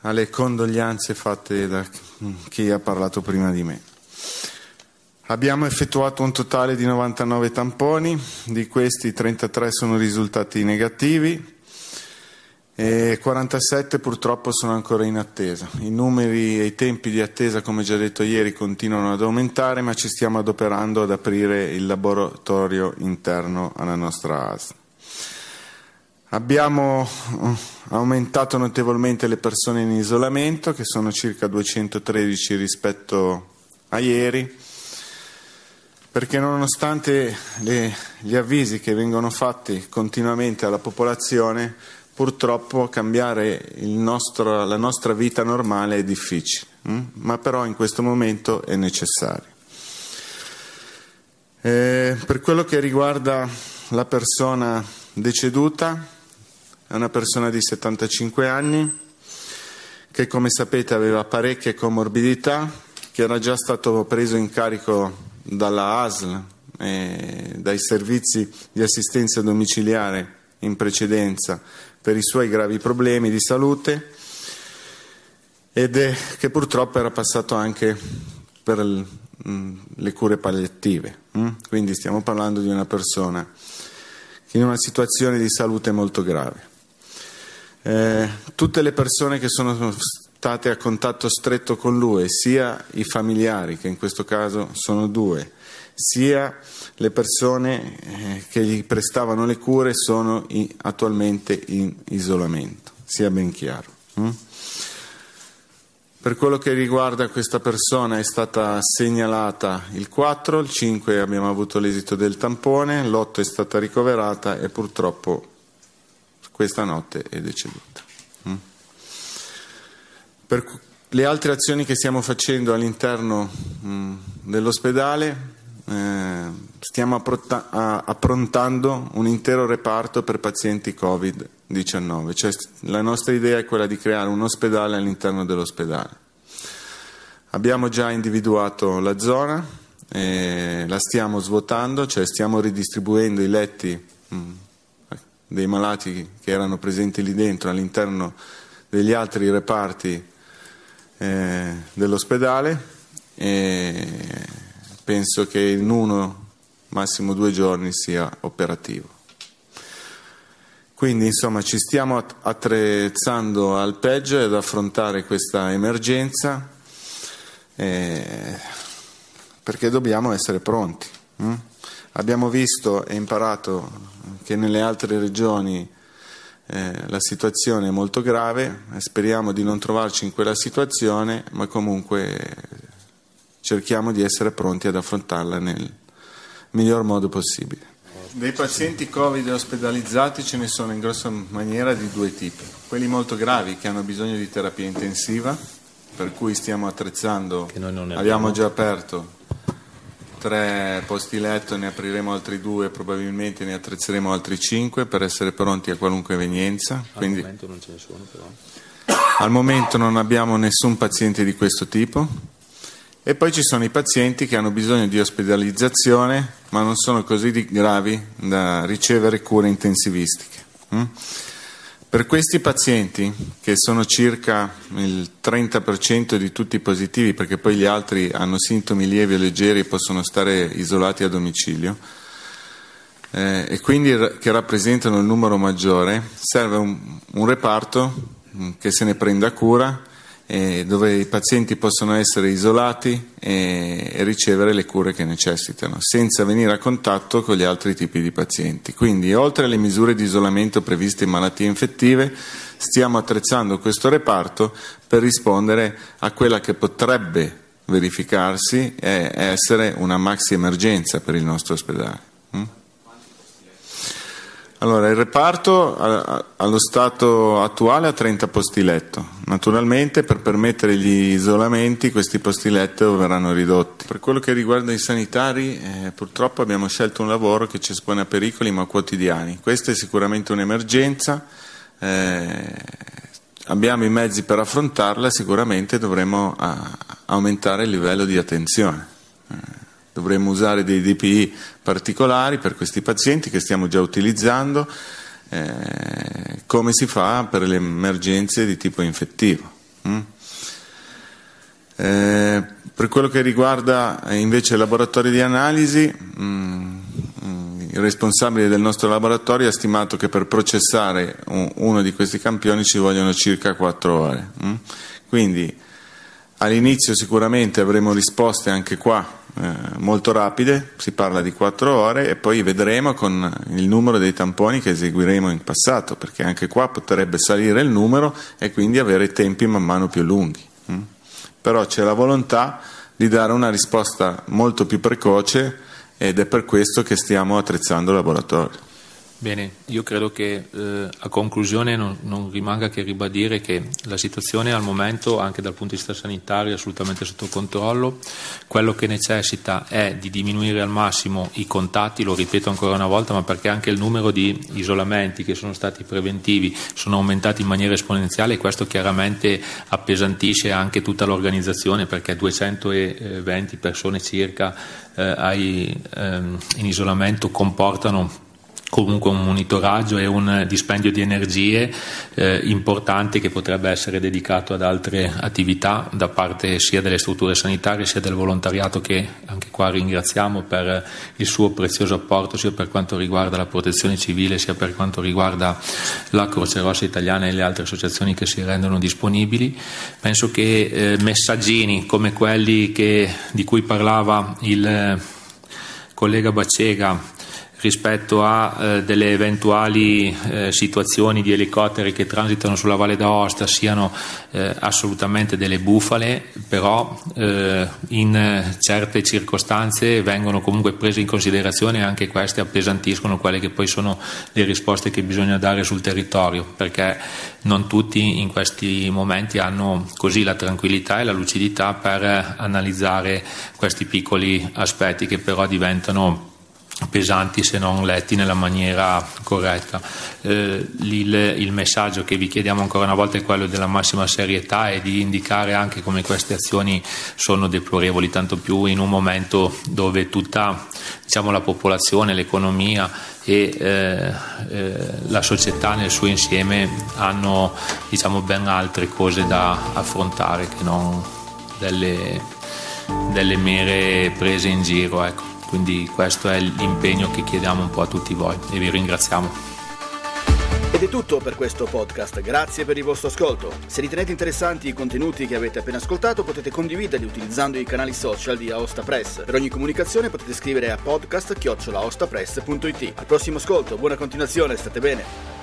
alle 0.00 0.28
condoglianze 0.28 1.14
fatte 1.14 1.68
da 1.68 1.86
chi 2.48 2.68
ha 2.68 2.80
parlato 2.80 3.20
prima 3.22 3.52
di 3.52 3.62
me. 3.62 3.80
Abbiamo 5.26 5.66
effettuato 5.66 6.24
un 6.24 6.32
totale 6.32 6.74
di 6.74 6.84
99 6.84 7.52
tamponi, 7.52 8.20
di 8.46 8.66
questi 8.66 9.12
33 9.12 9.70
sono 9.70 9.96
risultati 9.96 10.64
negativi 10.64 11.57
e 12.80 13.18
47 13.20 13.98
purtroppo 13.98 14.52
sono 14.52 14.72
ancora 14.72 15.04
in 15.04 15.16
attesa. 15.16 15.68
I 15.80 15.90
numeri 15.90 16.60
e 16.60 16.66
i 16.66 16.76
tempi 16.76 17.10
di 17.10 17.20
attesa, 17.20 17.60
come 17.60 17.82
già 17.82 17.96
detto 17.96 18.22
ieri, 18.22 18.52
continuano 18.52 19.12
ad 19.12 19.20
aumentare, 19.20 19.80
ma 19.80 19.94
ci 19.94 20.06
stiamo 20.06 20.38
adoperando 20.38 21.02
ad 21.02 21.10
aprire 21.10 21.72
il 21.72 21.86
laboratorio 21.86 22.94
interno 22.98 23.72
alla 23.74 23.96
nostra 23.96 24.52
ASL. 24.52 24.74
Abbiamo 26.28 27.04
eh, 27.42 27.56
aumentato 27.88 28.58
notevolmente 28.58 29.26
le 29.26 29.38
persone 29.38 29.82
in 29.82 29.90
isolamento, 29.90 30.72
che 30.72 30.84
sono 30.84 31.10
circa 31.10 31.48
213 31.48 32.54
rispetto 32.54 33.54
a 33.88 33.98
ieri, 33.98 34.56
perché 36.12 36.38
nonostante 36.38 37.36
le, 37.62 37.92
gli 38.20 38.36
avvisi 38.36 38.78
che 38.78 38.94
vengono 38.94 39.30
fatti 39.30 39.86
continuamente 39.88 40.64
alla 40.64 40.78
popolazione, 40.78 41.74
purtroppo 42.18 42.88
cambiare 42.88 43.74
nostro, 43.76 44.64
la 44.64 44.76
nostra 44.76 45.12
vita 45.12 45.44
normale 45.44 45.98
è 45.98 46.02
difficile, 46.02 46.66
hm? 46.82 47.00
ma 47.12 47.38
però 47.38 47.64
in 47.64 47.76
questo 47.76 48.02
momento 48.02 48.66
è 48.66 48.74
necessario. 48.74 49.46
Eh, 51.60 52.16
per 52.26 52.40
quello 52.40 52.64
che 52.64 52.80
riguarda 52.80 53.48
la 53.90 54.04
persona 54.04 54.84
deceduta, 55.12 56.08
è 56.88 56.94
una 56.94 57.08
persona 57.08 57.50
di 57.50 57.62
75 57.62 58.48
anni 58.48 58.98
che 60.10 60.26
come 60.26 60.50
sapete 60.50 60.94
aveva 60.94 61.22
parecchie 61.22 61.74
comorbidità, 61.74 62.68
che 63.12 63.22
era 63.22 63.38
già 63.38 63.56
stato 63.56 64.02
preso 64.06 64.34
in 64.34 64.50
carico 64.50 65.16
dalla 65.44 66.00
ASL 66.00 66.42
e 66.80 67.52
dai 67.58 67.78
servizi 67.78 68.50
di 68.72 68.82
assistenza 68.82 69.40
domiciliare 69.40 70.37
in 70.60 70.76
precedenza 70.76 71.60
per 72.00 72.16
i 72.16 72.22
suoi 72.22 72.48
gravi 72.48 72.78
problemi 72.78 73.30
di 73.30 73.40
salute 73.40 74.14
ed 75.72 75.96
è 75.96 76.16
che 76.38 76.50
purtroppo 76.50 76.98
era 76.98 77.10
passato 77.10 77.54
anche 77.54 77.96
per 78.62 78.84
mm, 78.84 79.78
le 79.96 80.12
cure 80.12 80.36
palliative. 80.36 81.18
Mm? 81.36 81.48
Quindi 81.68 81.94
stiamo 81.94 82.22
parlando 82.22 82.60
di 82.60 82.68
una 82.68 82.84
persona 82.84 83.46
in 84.52 84.64
una 84.64 84.76
situazione 84.76 85.38
di 85.38 85.48
salute 85.50 85.92
molto 85.92 86.22
grave. 86.22 86.66
Eh, 87.82 88.28
tutte 88.54 88.82
le 88.82 88.92
persone 88.92 89.38
che 89.38 89.48
sono 89.48 89.94
state 90.38 90.70
a 90.70 90.76
contatto 90.76 91.28
stretto 91.28 91.76
con 91.76 91.98
lui, 91.98 92.28
sia 92.28 92.84
i 92.92 93.04
familiari, 93.04 93.76
che 93.76 93.88
in 93.88 93.98
questo 93.98 94.24
caso 94.24 94.70
sono 94.72 95.06
due, 95.06 95.52
sia 96.00 96.56
le 96.94 97.10
persone 97.10 97.98
eh, 97.98 98.44
che 98.48 98.62
gli 98.62 98.84
prestavano 98.84 99.44
le 99.46 99.58
cure 99.58 99.94
sono 99.94 100.46
attualmente 100.82 101.60
in 101.66 101.92
isolamento, 102.10 102.92
sia 103.04 103.30
ben 103.30 103.50
chiaro. 103.50 103.90
Mm? 104.20 104.30
Per 106.20 106.36
quello 106.36 106.58
che 106.58 106.72
riguarda 106.72 107.28
questa 107.28 107.58
persona 107.58 108.18
è 108.18 108.22
stata 108.22 108.78
segnalata 108.80 109.86
il 109.92 110.08
4, 110.08 110.60
il 110.60 110.70
5 110.70 111.18
abbiamo 111.18 111.50
avuto 111.50 111.80
l'esito 111.80 112.14
del 112.14 112.36
tampone, 112.36 113.02
l'8 113.02 113.40
è 113.40 113.44
stata 113.44 113.80
ricoverata 113.80 114.60
e 114.60 114.68
purtroppo 114.68 115.46
questa 116.52 116.84
notte 116.84 117.24
è 117.28 117.40
deceduta. 117.40 118.02
Mm? 118.48 118.54
Per 120.46 120.80
le 121.10 121.24
altre 121.24 121.52
azioni 121.52 121.84
che 121.84 121.96
stiamo 121.96 122.22
facendo 122.22 122.72
all'interno 122.72 123.50
mm, 123.84 124.16
dell'ospedale 124.42 125.56
eh, 125.88 126.50
stiamo 126.80 127.22
approntando 127.22 129.08
un 129.14 129.26
intero 129.26 129.64
reparto 129.64 130.22
per 130.22 130.38
pazienti 130.38 130.94
Covid-19, 130.98 132.34
cioè 132.34 132.52
la 132.80 133.00
nostra 133.00 133.32
idea 133.32 133.58
è 133.58 133.64
quella 133.64 133.86
di 133.86 133.96
creare 133.96 134.28
un 134.28 134.42
ospedale 134.42 134.96
all'interno 134.96 135.46
dell'ospedale. 135.46 136.26
Abbiamo 137.50 137.88
già 137.88 138.10
individuato 138.10 138.98
la 138.98 139.18
zona, 139.18 139.64
eh, 140.10 140.84
la 140.86 140.98
stiamo 140.98 141.40
svuotando, 141.40 142.06
cioè 142.06 142.26
stiamo 142.26 142.60
ridistribuendo 142.60 143.40
i 143.40 143.48
letti 143.48 144.06
mh, 144.28 144.36
mm, 144.36 144.52
dei 145.46 145.66
malati 145.66 146.28
che 146.42 146.50
erano 146.50 146.76
presenti 146.76 147.22
lì 147.22 147.32
dentro 147.32 147.70
all'interno 147.70 148.34
degli 148.90 149.14
altri 149.14 149.48
reparti 149.48 150.22
eh, 151.16 151.74
dell'ospedale. 151.94 152.96
E 153.34 154.47
penso 155.08 155.46
che 155.46 155.58
in 155.70 155.88
uno, 155.88 156.48
massimo 156.88 157.32
due 157.32 157.50
giorni 157.50 157.94
sia 157.94 158.30
operativo. 158.40 159.08
Quindi 160.92 161.24
insomma 161.24 161.62
ci 161.62 161.78
stiamo 161.78 162.22
attrezzando 162.42 163.78
al 163.78 163.98
peggio 163.98 164.38
ad 164.38 164.52
affrontare 164.52 165.24
questa 165.24 165.72
emergenza 165.72 166.68
eh, 167.74 168.58
perché 169.62 169.88
dobbiamo 169.88 170.32
essere 170.32 170.60
pronti. 170.60 171.06
Hm? 171.36 171.54
Abbiamo 172.12 172.50
visto 172.50 173.06
e 173.06 173.14
imparato 173.14 173.90
che 174.44 174.56
nelle 174.56 174.82
altre 174.82 175.18
regioni 175.18 175.88
eh, 176.66 176.92
la 177.06 177.20
situazione 177.20 177.88
è 177.88 177.92
molto 177.92 178.20
grave, 178.20 178.82
speriamo 178.98 179.52
di 179.52 179.62
non 179.62 179.78
trovarci 179.78 180.26
in 180.26 180.34
quella 180.34 180.54
situazione, 180.54 181.44
ma 181.52 181.66
comunque 181.66 182.87
cerchiamo 183.60 184.12
di 184.12 184.22
essere 184.22 184.50
pronti 184.50 184.88
ad 184.88 184.96
affrontarla 184.96 185.58
nel 185.58 185.92
miglior 186.70 187.02
modo 187.02 187.28
possibile. 187.28 187.96
Dei 188.32 188.52
pazienti 188.52 189.08
Covid 189.08 189.48
ospedalizzati 189.48 190.44
ce 190.44 190.58
ne 190.58 190.68
sono 190.68 190.92
in 190.92 191.00
grossa 191.00 191.30
maniera 191.30 191.94
di 191.94 192.10
due 192.10 192.34
tipi. 192.34 192.64
Quelli 192.86 193.06
molto 193.06 193.36
gravi 193.36 193.78
che 193.78 193.88
hanno 193.88 194.02
bisogno 194.02 194.36
di 194.36 194.50
terapia 194.50 194.86
intensiva, 194.86 195.56
per 196.16 196.32
cui 196.34 196.54
stiamo 196.54 196.86
attrezzando, 196.86 197.70
abbiamo. 197.74 198.18
abbiamo 198.18 198.50
già 198.50 198.66
aperto 198.66 199.36
tre 200.38 201.02
posti 201.06 201.38
letto, 201.38 201.76
ne 201.76 201.88
apriremo 201.88 202.32
altri 202.32 202.60
due, 202.60 202.90
probabilmente 202.90 203.64
ne 203.64 203.74
attrezzeremo 203.74 204.32
altri 204.32 204.58
cinque 204.58 205.06
per 205.06 205.22
essere 205.22 205.52
pronti 205.52 205.90
a 205.90 205.96
qualunque 205.96 206.34
evenienza. 206.34 206.94
Al 206.94 207.04
Quindi, 207.14 207.40
momento 207.40 207.66
non 207.66 207.80
ce 207.80 207.92
ne 207.92 207.98
sono 207.98 208.26
però. 208.30 208.46
Al 209.38 209.50
momento 209.50 209.96
non 209.96 210.16
abbiamo 210.16 210.56
nessun 210.56 210.96
paziente 210.96 211.44
di 211.44 211.54
questo 211.54 211.86
tipo. 211.86 212.26
E 213.22 213.34
poi 213.34 213.52
ci 213.52 213.62
sono 213.62 213.84
i 213.84 213.90
pazienti 213.90 214.46
che 214.46 214.56
hanno 214.56 214.70
bisogno 214.70 215.06
di 215.06 215.20
ospedalizzazione, 215.20 216.54
ma 216.70 216.82
non 216.82 216.96
sono 216.96 217.24
così 217.24 217.50
gravi 217.66 218.20
da 218.36 218.84
ricevere 218.86 219.42
cure 219.42 219.68
intensivistiche. 219.68 220.64
Mm? 220.94 221.02
Per 222.08 222.24
questi 222.24 222.58
pazienti, 222.58 223.30
che 223.60 223.74
sono 223.76 224.06
circa 224.06 224.72
il 224.94 225.30
30% 225.42 226.36
di 226.36 226.52
tutti 226.52 226.76
i 226.76 226.80
positivi, 226.80 227.34
perché 227.34 227.58
poi 227.58 227.76
gli 227.76 227.84
altri 227.84 228.30
hanno 228.32 228.58
sintomi 228.58 229.06
lievi 229.06 229.34
o 229.34 229.38
leggeri 229.38 229.80
e 229.80 229.84
possono 229.84 230.22
stare 230.22 230.64
isolati 230.64 231.22
a 231.22 231.28
domicilio, 231.28 231.98
eh, 233.32 233.66
e 233.68 233.80
quindi 233.80 234.16
che 234.40 234.50
rappresentano 234.50 235.18
il 235.18 235.26
numero 235.26 235.58
maggiore, 235.58 236.22
serve 236.34 236.76
un, 236.76 237.18
un 237.34 237.46
reparto 237.46 238.36
che 238.78 238.90
se 238.90 239.04
ne 239.04 239.14
prenda 239.14 239.52
cura 239.52 240.00
eh, 240.50 240.86
dove 240.86 241.14
i 241.14 241.26
pazienti 241.26 241.76
possono 241.76 242.14
essere 242.14 242.48
isolati 242.48 243.32
e, 243.38 244.10
e, 244.14 244.24
ricevere 244.24 244.72
le 244.72 244.86
cure 244.86 245.12
che 245.12 245.26
necessitano, 245.26 245.96
senza 246.00 246.42
venire 246.44 246.72
a 246.72 246.78
contatto 246.78 247.42
con 247.42 247.54
gli 247.54 247.64
altri 247.64 247.94
tipi 247.94 248.22
di 248.22 248.32
pazienti. 248.32 248.94
Quindi, 248.94 249.34
oltre 249.34 249.66
alle 249.66 249.76
misure 249.76 250.14
di 250.14 250.22
isolamento 250.22 250.80
previste 250.80 251.24
in 251.24 251.30
malattie 251.30 251.66
infettive, 251.66 252.34
stiamo 252.78 253.18
attrezzando 253.18 253.78
questo 253.78 254.08
reparto 254.08 254.74
per 255.06 255.20
rispondere 255.20 255.96
a 256.20 256.32
quella 256.32 256.60
che 256.60 256.72
potrebbe 256.72 257.66
verificarsi 257.84 258.94
e 258.98 259.30
essere 259.34 259.94
una 259.98 260.16
maxi 260.16 260.54
emergenza 260.54 261.20
per 261.20 261.34
il 261.34 261.44
nostro 261.44 261.74
ospedale. 261.74 262.20
Mm? 262.56 262.62
Allora, 264.80 265.08
il 265.08 265.16
reparto 265.16 265.96
allo 266.56 266.78
stato 266.78 267.60
attuale 267.60 268.06
ha 268.06 268.12
30 268.12 268.46
posti 268.46 268.84
letto. 268.84 269.26
Naturalmente 269.46 270.22
per 270.22 270.38
permettere 270.38 270.96
gli 270.96 271.32
isolamenti 271.32 272.12
questi 272.12 272.38
posti 272.38 272.70
letto 272.70 273.16
verranno 273.16 273.52
ridotti. 273.52 274.04
Per 274.06 274.20
quello 274.20 274.38
che 274.38 274.52
riguarda 274.52 274.92
i 274.92 274.98
sanitari, 274.98 275.80
eh, 275.80 276.12
purtroppo 276.12 276.62
abbiamo 276.62 276.86
scelto 276.86 277.22
un 277.22 277.28
lavoro 277.28 277.66
che 277.66 277.80
ci 277.80 277.90
espone 277.90 278.20
a 278.20 278.24
pericoli 278.24 278.70
ma 278.70 278.84
quotidiani. 278.84 279.58
Questa 279.60 279.90
è 279.90 279.96
sicuramente 279.96 280.52
un'emergenza, 280.52 281.44
eh, 281.98 282.74
abbiamo 283.64 284.04
i 284.04 284.10
mezzi 284.10 284.44
per 284.44 284.60
affrontarla, 284.60 285.28
sicuramente 285.28 285.98
dovremo 285.98 286.54
a, 286.56 286.96
aumentare 287.26 287.82
il 287.82 287.90
livello 287.90 288.24
di 288.24 288.38
attenzione. 288.38 289.16
Dovremmo 290.18 290.50
usare 290.50 290.82
dei 290.82 291.00
DPI 291.00 291.54
particolari 291.80 292.58
per 292.58 292.74
questi 292.74 293.02
pazienti 293.02 293.50
che 293.50 293.60
stiamo 293.60 293.86
già 293.86 294.00
utilizzando, 294.00 294.84
eh, 295.48 296.62
come 296.66 296.92
si 296.92 297.06
fa 297.06 297.46
per 297.48 297.62
le 297.62 297.76
emergenze 297.76 298.66
di 298.66 298.76
tipo 298.76 299.02
infettivo. 299.02 299.70
Mm? 300.08 300.18
Eh, 301.94 302.64
per 302.92 303.06
quello 303.06 303.28
che 303.28 303.42
riguarda 303.42 304.24
invece 304.30 304.74
i 304.74 304.78
laboratori 304.78 305.30
di 305.30 305.40
analisi, 305.40 306.12
mm, 306.40 306.98
il 307.92 308.00
responsabile 308.00 308.66
del 308.66 308.80
nostro 308.80 309.08
laboratorio 309.08 309.68
ha 309.68 309.72
stimato 309.72 310.16
che 310.16 310.28
per 310.28 310.46
processare 310.46 311.36
uno 311.76 312.02
di 312.02 312.12
questi 312.12 312.40
campioni 312.40 312.82
ci 312.82 312.98
vogliono 312.98 313.32
circa 313.32 313.74
4 313.74 314.18
ore. 314.18 314.50
Mm? 314.64 314.74
Quindi 315.28 315.76
all'inizio 316.58 317.14
sicuramente 317.14 317.80
avremo 317.80 318.12
risposte 318.12 318.70
anche 318.70 318.96
qua 318.96 319.24
molto 319.98 320.32
rapide, 320.32 320.92
si 320.96 321.12
parla 321.12 321.42
di 321.42 321.52
4 321.52 321.92
ore 321.92 322.28
e 322.28 322.36
poi 322.36 322.62
vedremo 322.62 323.14
con 323.14 323.52
il 323.70 323.88
numero 323.88 324.18
dei 324.18 324.32
tamponi 324.32 324.80
che 324.80 324.90
eseguiremo 324.90 325.50
in 325.50 325.64
passato, 325.64 326.16
perché 326.16 326.42
anche 326.42 326.68
qua 326.68 326.88
potrebbe 326.88 327.38
salire 327.38 327.80
il 327.80 327.88
numero 327.88 328.34
e 328.58 328.72
quindi 328.72 328.98
avere 328.98 329.32
tempi 329.32 329.66
man 329.66 329.82
mano 329.82 330.08
più 330.08 330.22
lunghi. 330.22 330.64
Mm? 330.92 331.00
Però 331.60 331.84
c'è 331.86 332.02
la 332.02 332.12
volontà 332.12 332.80
di 333.16 333.28
dare 333.28 333.52
una 333.52 333.70
risposta 333.70 334.42
molto 334.46 334.86
più 334.86 335.00
precoce 335.00 335.78
ed 336.16 336.38
è 336.38 336.46
per 336.46 336.64
questo 336.64 337.02
che 337.02 337.16
stiamo 337.16 337.58
attrezzando 337.58 338.10
il 338.10 338.16
laboratorio. 338.16 338.86
Bene, 339.40 339.70
io 339.86 340.02
credo 340.02 340.32
che 340.32 340.64
eh, 340.68 341.08
a 341.16 341.28
conclusione 341.28 341.94
non, 341.94 342.18
non, 342.22 342.50
rimanga 342.50 342.88
che 342.88 343.02
ribadire 343.02 343.60
che 343.60 343.88
la 344.06 344.16
situazione 344.16 344.72
al 344.72 344.82
momento, 344.82 345.38
anche 345.38 345.62
dal 345.62 345.74
punto 345.74 345.94
di 345.94 346.00
vista 346.00 346.12
sanitario, 346.12 346.72
è 346.72 346.74
assolutamente 346.74 347.24
sotto 347.24 347.46
controllo. 347.46 348.18
Quello 348.66 348.96
che 348.96 349.06
necessita 349.06 349.86
è 349.86 350.16
di 350.16 350.30
diminuire 350.30 350.80
al 350.80 350.88
massimo 350.88 351.50
i 351.52 351.68
contatti, 351.68 352.24
lo 352.24 352.34
ripeto 352.34 352.68
ancora 352.68 352.96
una 352.96 353.06
volta, 353.06 353.32
ma 353.32 353.44
perché 353.44 353.68
anche 353.68 353.90
il 353.90 353.98
numero 353.98 354.32
di 354.32 354.58
isolamenti 354.72 355.44
che 355.44 355.54
sono 355.54 355.72
stati 355.72 356.02
preventivi 356.02 356.76
sono 356.94 357.18
aumentati 357.18 357.62
in 357.62 357.68
maniera 357.68 357.94
esponenziale 357.94 358.54
e 358.54 358.58
questo 358.58 358.88
chiaramente 358.88 359.62
appesantisce 359.86 360.72
anche 360.72 361.00
tutta 361.00 361.26
l'organizzazione 361.26 362.06
perché 362.06 362.34
220 362.34 363.76
persone 363.76 364.20
circa 364.20 364.74
eh, 365.14 365.94
ehm, 366.16 366.58
in 366.78 366.86
isolamento 366.86 367.50
comportano 367.50 368.46
comunque 368.90 369.30
un 369.30 369.44
monitoraggio 369.44 370.16
e 370.16 370.26
un 370.26 370.64
dispendio 370.66 371.12
di 371.12 371.20
energie 371.20 371.92
eh, 372.34 372.60
importante 372.64 373.38
che 373.38 373.50
potrebbe 373.50 373.90
essere 373.90 374.18
dedicato 374.18 374.72
ad 374.72 374.82
altre 374.82 375.30
attività 375.38 376.08
da 376.12 376.28
parte 376.28 376.78
sia 376.78 377.02
delle 377.02 377.18
strutture 377.18 377.54
sanitarie 377.54 378.06
sia 378.06 378.20
del 378.20 378.32
volontariato 378.32 379.00
che 379.00 379.26
anche 379.44 379.68
qua 379.70 379.90
ringraziamo 379.90 380.62
per 380.62 381.06
il 381.36 381.46
suo 381.46 381.70
prezioso 381.70 382.14
apporto 382.14 382.56
sia 382.56 382.70
per 382.70 382.88
quanto 382.88 383.18
riguarda 383.18 383.58
la 383.58 383.66
protezione 383.66 384.16
civile 384.16 384.58
sia 384.58 384.74
per 384.74 384.96
quanto 384.96 385.20
riguarda 385.20 385.78
la 386.30 386.48
Croce 386.48 386.80
Rossa 386.80 387.04
Italiana 387.04 387.46
e 387.46 387.52
le 387.52 387.62
altre 387.62 387.82
associazioni 387.82 388.34
che 388.34 388.46
si 388.46 388.62
rendono 388.62 388.98
disponibili. 388.98 389.76
Penso 390.20 390.50
che 390.50 390.90
eh, 390.92 391.18
messaggini 391.20 392.06
come 392.06 392.32
quelli 392.32 392.92
che, 392.92 393.30
di 393.52 393.64
cui 393.64 393.82
parlava 393.82 394.56
il 394.60 394.86
eh, 394.86 395.20
collega 396.14 396.52
Baccega 396.52 397.36
rispetto 397.80 398.44
a 398.44 398.76
eh, 398.78 399.02
delle 399.04 399.30
eventuali 399.32 400.36
eh, 400.50 400.72
situazioni 400.72 401.42
di 401.42 401.52
elicotteri 401.52 402.12
che 402.12 402.26
transitano 402.26 402.76
sulla 402.76 402.96
Valle 402.96 403.16
d'Aosta 403.16 403.66
siano 403.66 404.12
eh, 404.50 404.74
assolutamente 404.78 405.56
delle 405.56 405.78
bufale, 405.78 406.42
però 406.68 407.20
eh, 407.34 407.86
in 408.08 408.76
certe 408.80 409.22
circostanze 409.22 410.22
vengono 410.22 410.60
comunque 410.60 410.92
prese 410.92 411.20
in 411.20 411.26
considerazione 411.26 411.98
e 411.98 412.02
anche 412.02 412.28
queste 412.28 412.60
appesantiscono 412.60 413.38
quelle 413.38 413.60
che 413.60 413.70
poi 413.70 413.86
sono 413.86 414.18
le 414.52 414.64
risposte 414.64 415.10
che 415.10 415.22
bisogna 415.22 415.58
dare 415.58 415.84
sul 415.84 416.00
territorio, 416.00 416.64
perché 416.76 417.16
non 417.62 417.86
tutti 417.86 418.40
in 418.40 418.48
questi 418.48 419.08
momenti 419.10 419.58
hanno 419.58 420.06
così 420.16 420.42
la 420.42 420.54
tranquillità 420.54 421.20
e 421.20 421.24
la 421.24 421.32
lucidità 421.32 421.94
per 421.94 422.54
analizzare 422.58 423.42
questi 423.76 424.04
piccoli 424.04 424.68
aspetti 424.74 425.26
che 425.26 425.38
però 425.38 425.66
diventano 425.66 426.56
pesanti 427.10 427.62
se 427.62 427.78
non 427.78 428.04
letti 428.04 428.34
nella 428.34 428.54
maniera 428.54 429.26
corretta. 429.42 430.00
Eh, 430.42 430.86
il, 431.00 431.34
il, 431.58 431.72
messaggio 431.72 432.24
che 432.24 432.36
vi 432.36 432.48
chiediamo 432.48 432.80
ancora 432.80 433.04
una 433.04 433.14
volta 433.14 433.38
è 433.38 433.42
quello 433.42 433.66
della 433.66 433.86
massima 433.86 434.26
serietà 434.26 434.90
e 434.90 435.00
di 435.00 435.20
indicare 435.20 435.74
anche 435.74 436.02
come 436.02 436.22
queste 436.22 436.54
azioni 436.54 437.02
sono 437.34 437.68
deplorevoli, 437.68 438.30
tanto 438.30 438.56
più 438.56 438.84
in 438.86 438.98
un 438.98 439.08
momento 439.08 439.76
dove 439.88 440.28
tutta 440.28 440.86
diciamo, 441.24 441.50
la 441.50 441.60
popolazione, 441.60 442.34
l'economia 442.34 443.10
e 443.44 443.74
eh, 443.78 444.32
eh, 444.70 444.96
la 445.28 445.42
società 445.42 445.94
nel 445.94 446.10
suo 446.10 446.26
insieme 446.26 446.88
hanno 447.16 447.74
diciamo, 448.08 448.42
ben 448.42 448.66
altre 448.66 449.08
cose 449.08 449.46
da 449.46 449.92
affrontare 449.94 450.68
che 450.68 450.82
non 450.82 451.22
delle, 451.78 452.40
delle 453.32 453.56
mere 453.56 454.32
prese 454.36 454.68
in 454.68 454.82
giro. 454.82 455.24
Ecco. 455.24 455.47
Quindi 455.68 456.10
questo 456.12 456.48
è 456.48 456.58
l'impegno 456.58 457.30
che 457.30 457.44
chiediamo 457.44 457.82
un 457.82 457.90
po' 457.90 458.00
a 458.00 458.06
tutti 458.06 458.32
voi 458.32 458.56
e 458.72 458.78
vi 458.78 458.88
ringraziamo. 458.88 459.76
Ed 460.90 461.02
è 461.02 461.08
tutto 461.08 461.38
per 461.38 461.54
questo 461.54 461.84
podcast, 461.84 462.40
grazie 462.40 462.86
per 462.86 462.96
il 462.96 463.04
vostro 463.04 463.28
ascolto. 463.28 463.70
Se 463.86 464.00
ritenete 464.00 464.30
interessanti 464.30 464.88
i 464.88 464.94
contenuti 464.94 465.46
che 465.46 465.54
avete 465.54 465.80
appena 465.80 465.98
ascoltato 465.98 466.42
potete 466.42 466.70
condividerli 466.70 467.26
utilizzando 467.26 467.76
i 467.78 467.84
canali 467.84 468.14
social 468.14 468.56
di 468.56 468.70
Aosta 468.70 469.02
Press. 469.02 469.44
Per 469.44 469.54
ogni 469.54 469.68
comunicazione 469.68 470.30
potete 470.30 470.54
scrivere 470.54 470.90
a 470.90 470.96
podcast-aostapress.it. 470.96 473.12
Al 473.14 473.26
prossimo 473.26 473.58
ascolto, 473.58 473.98
buona 473.98 474.16
continuazione, 474.16 474.74
state 474.76 475.00
bene. 475.00 475.57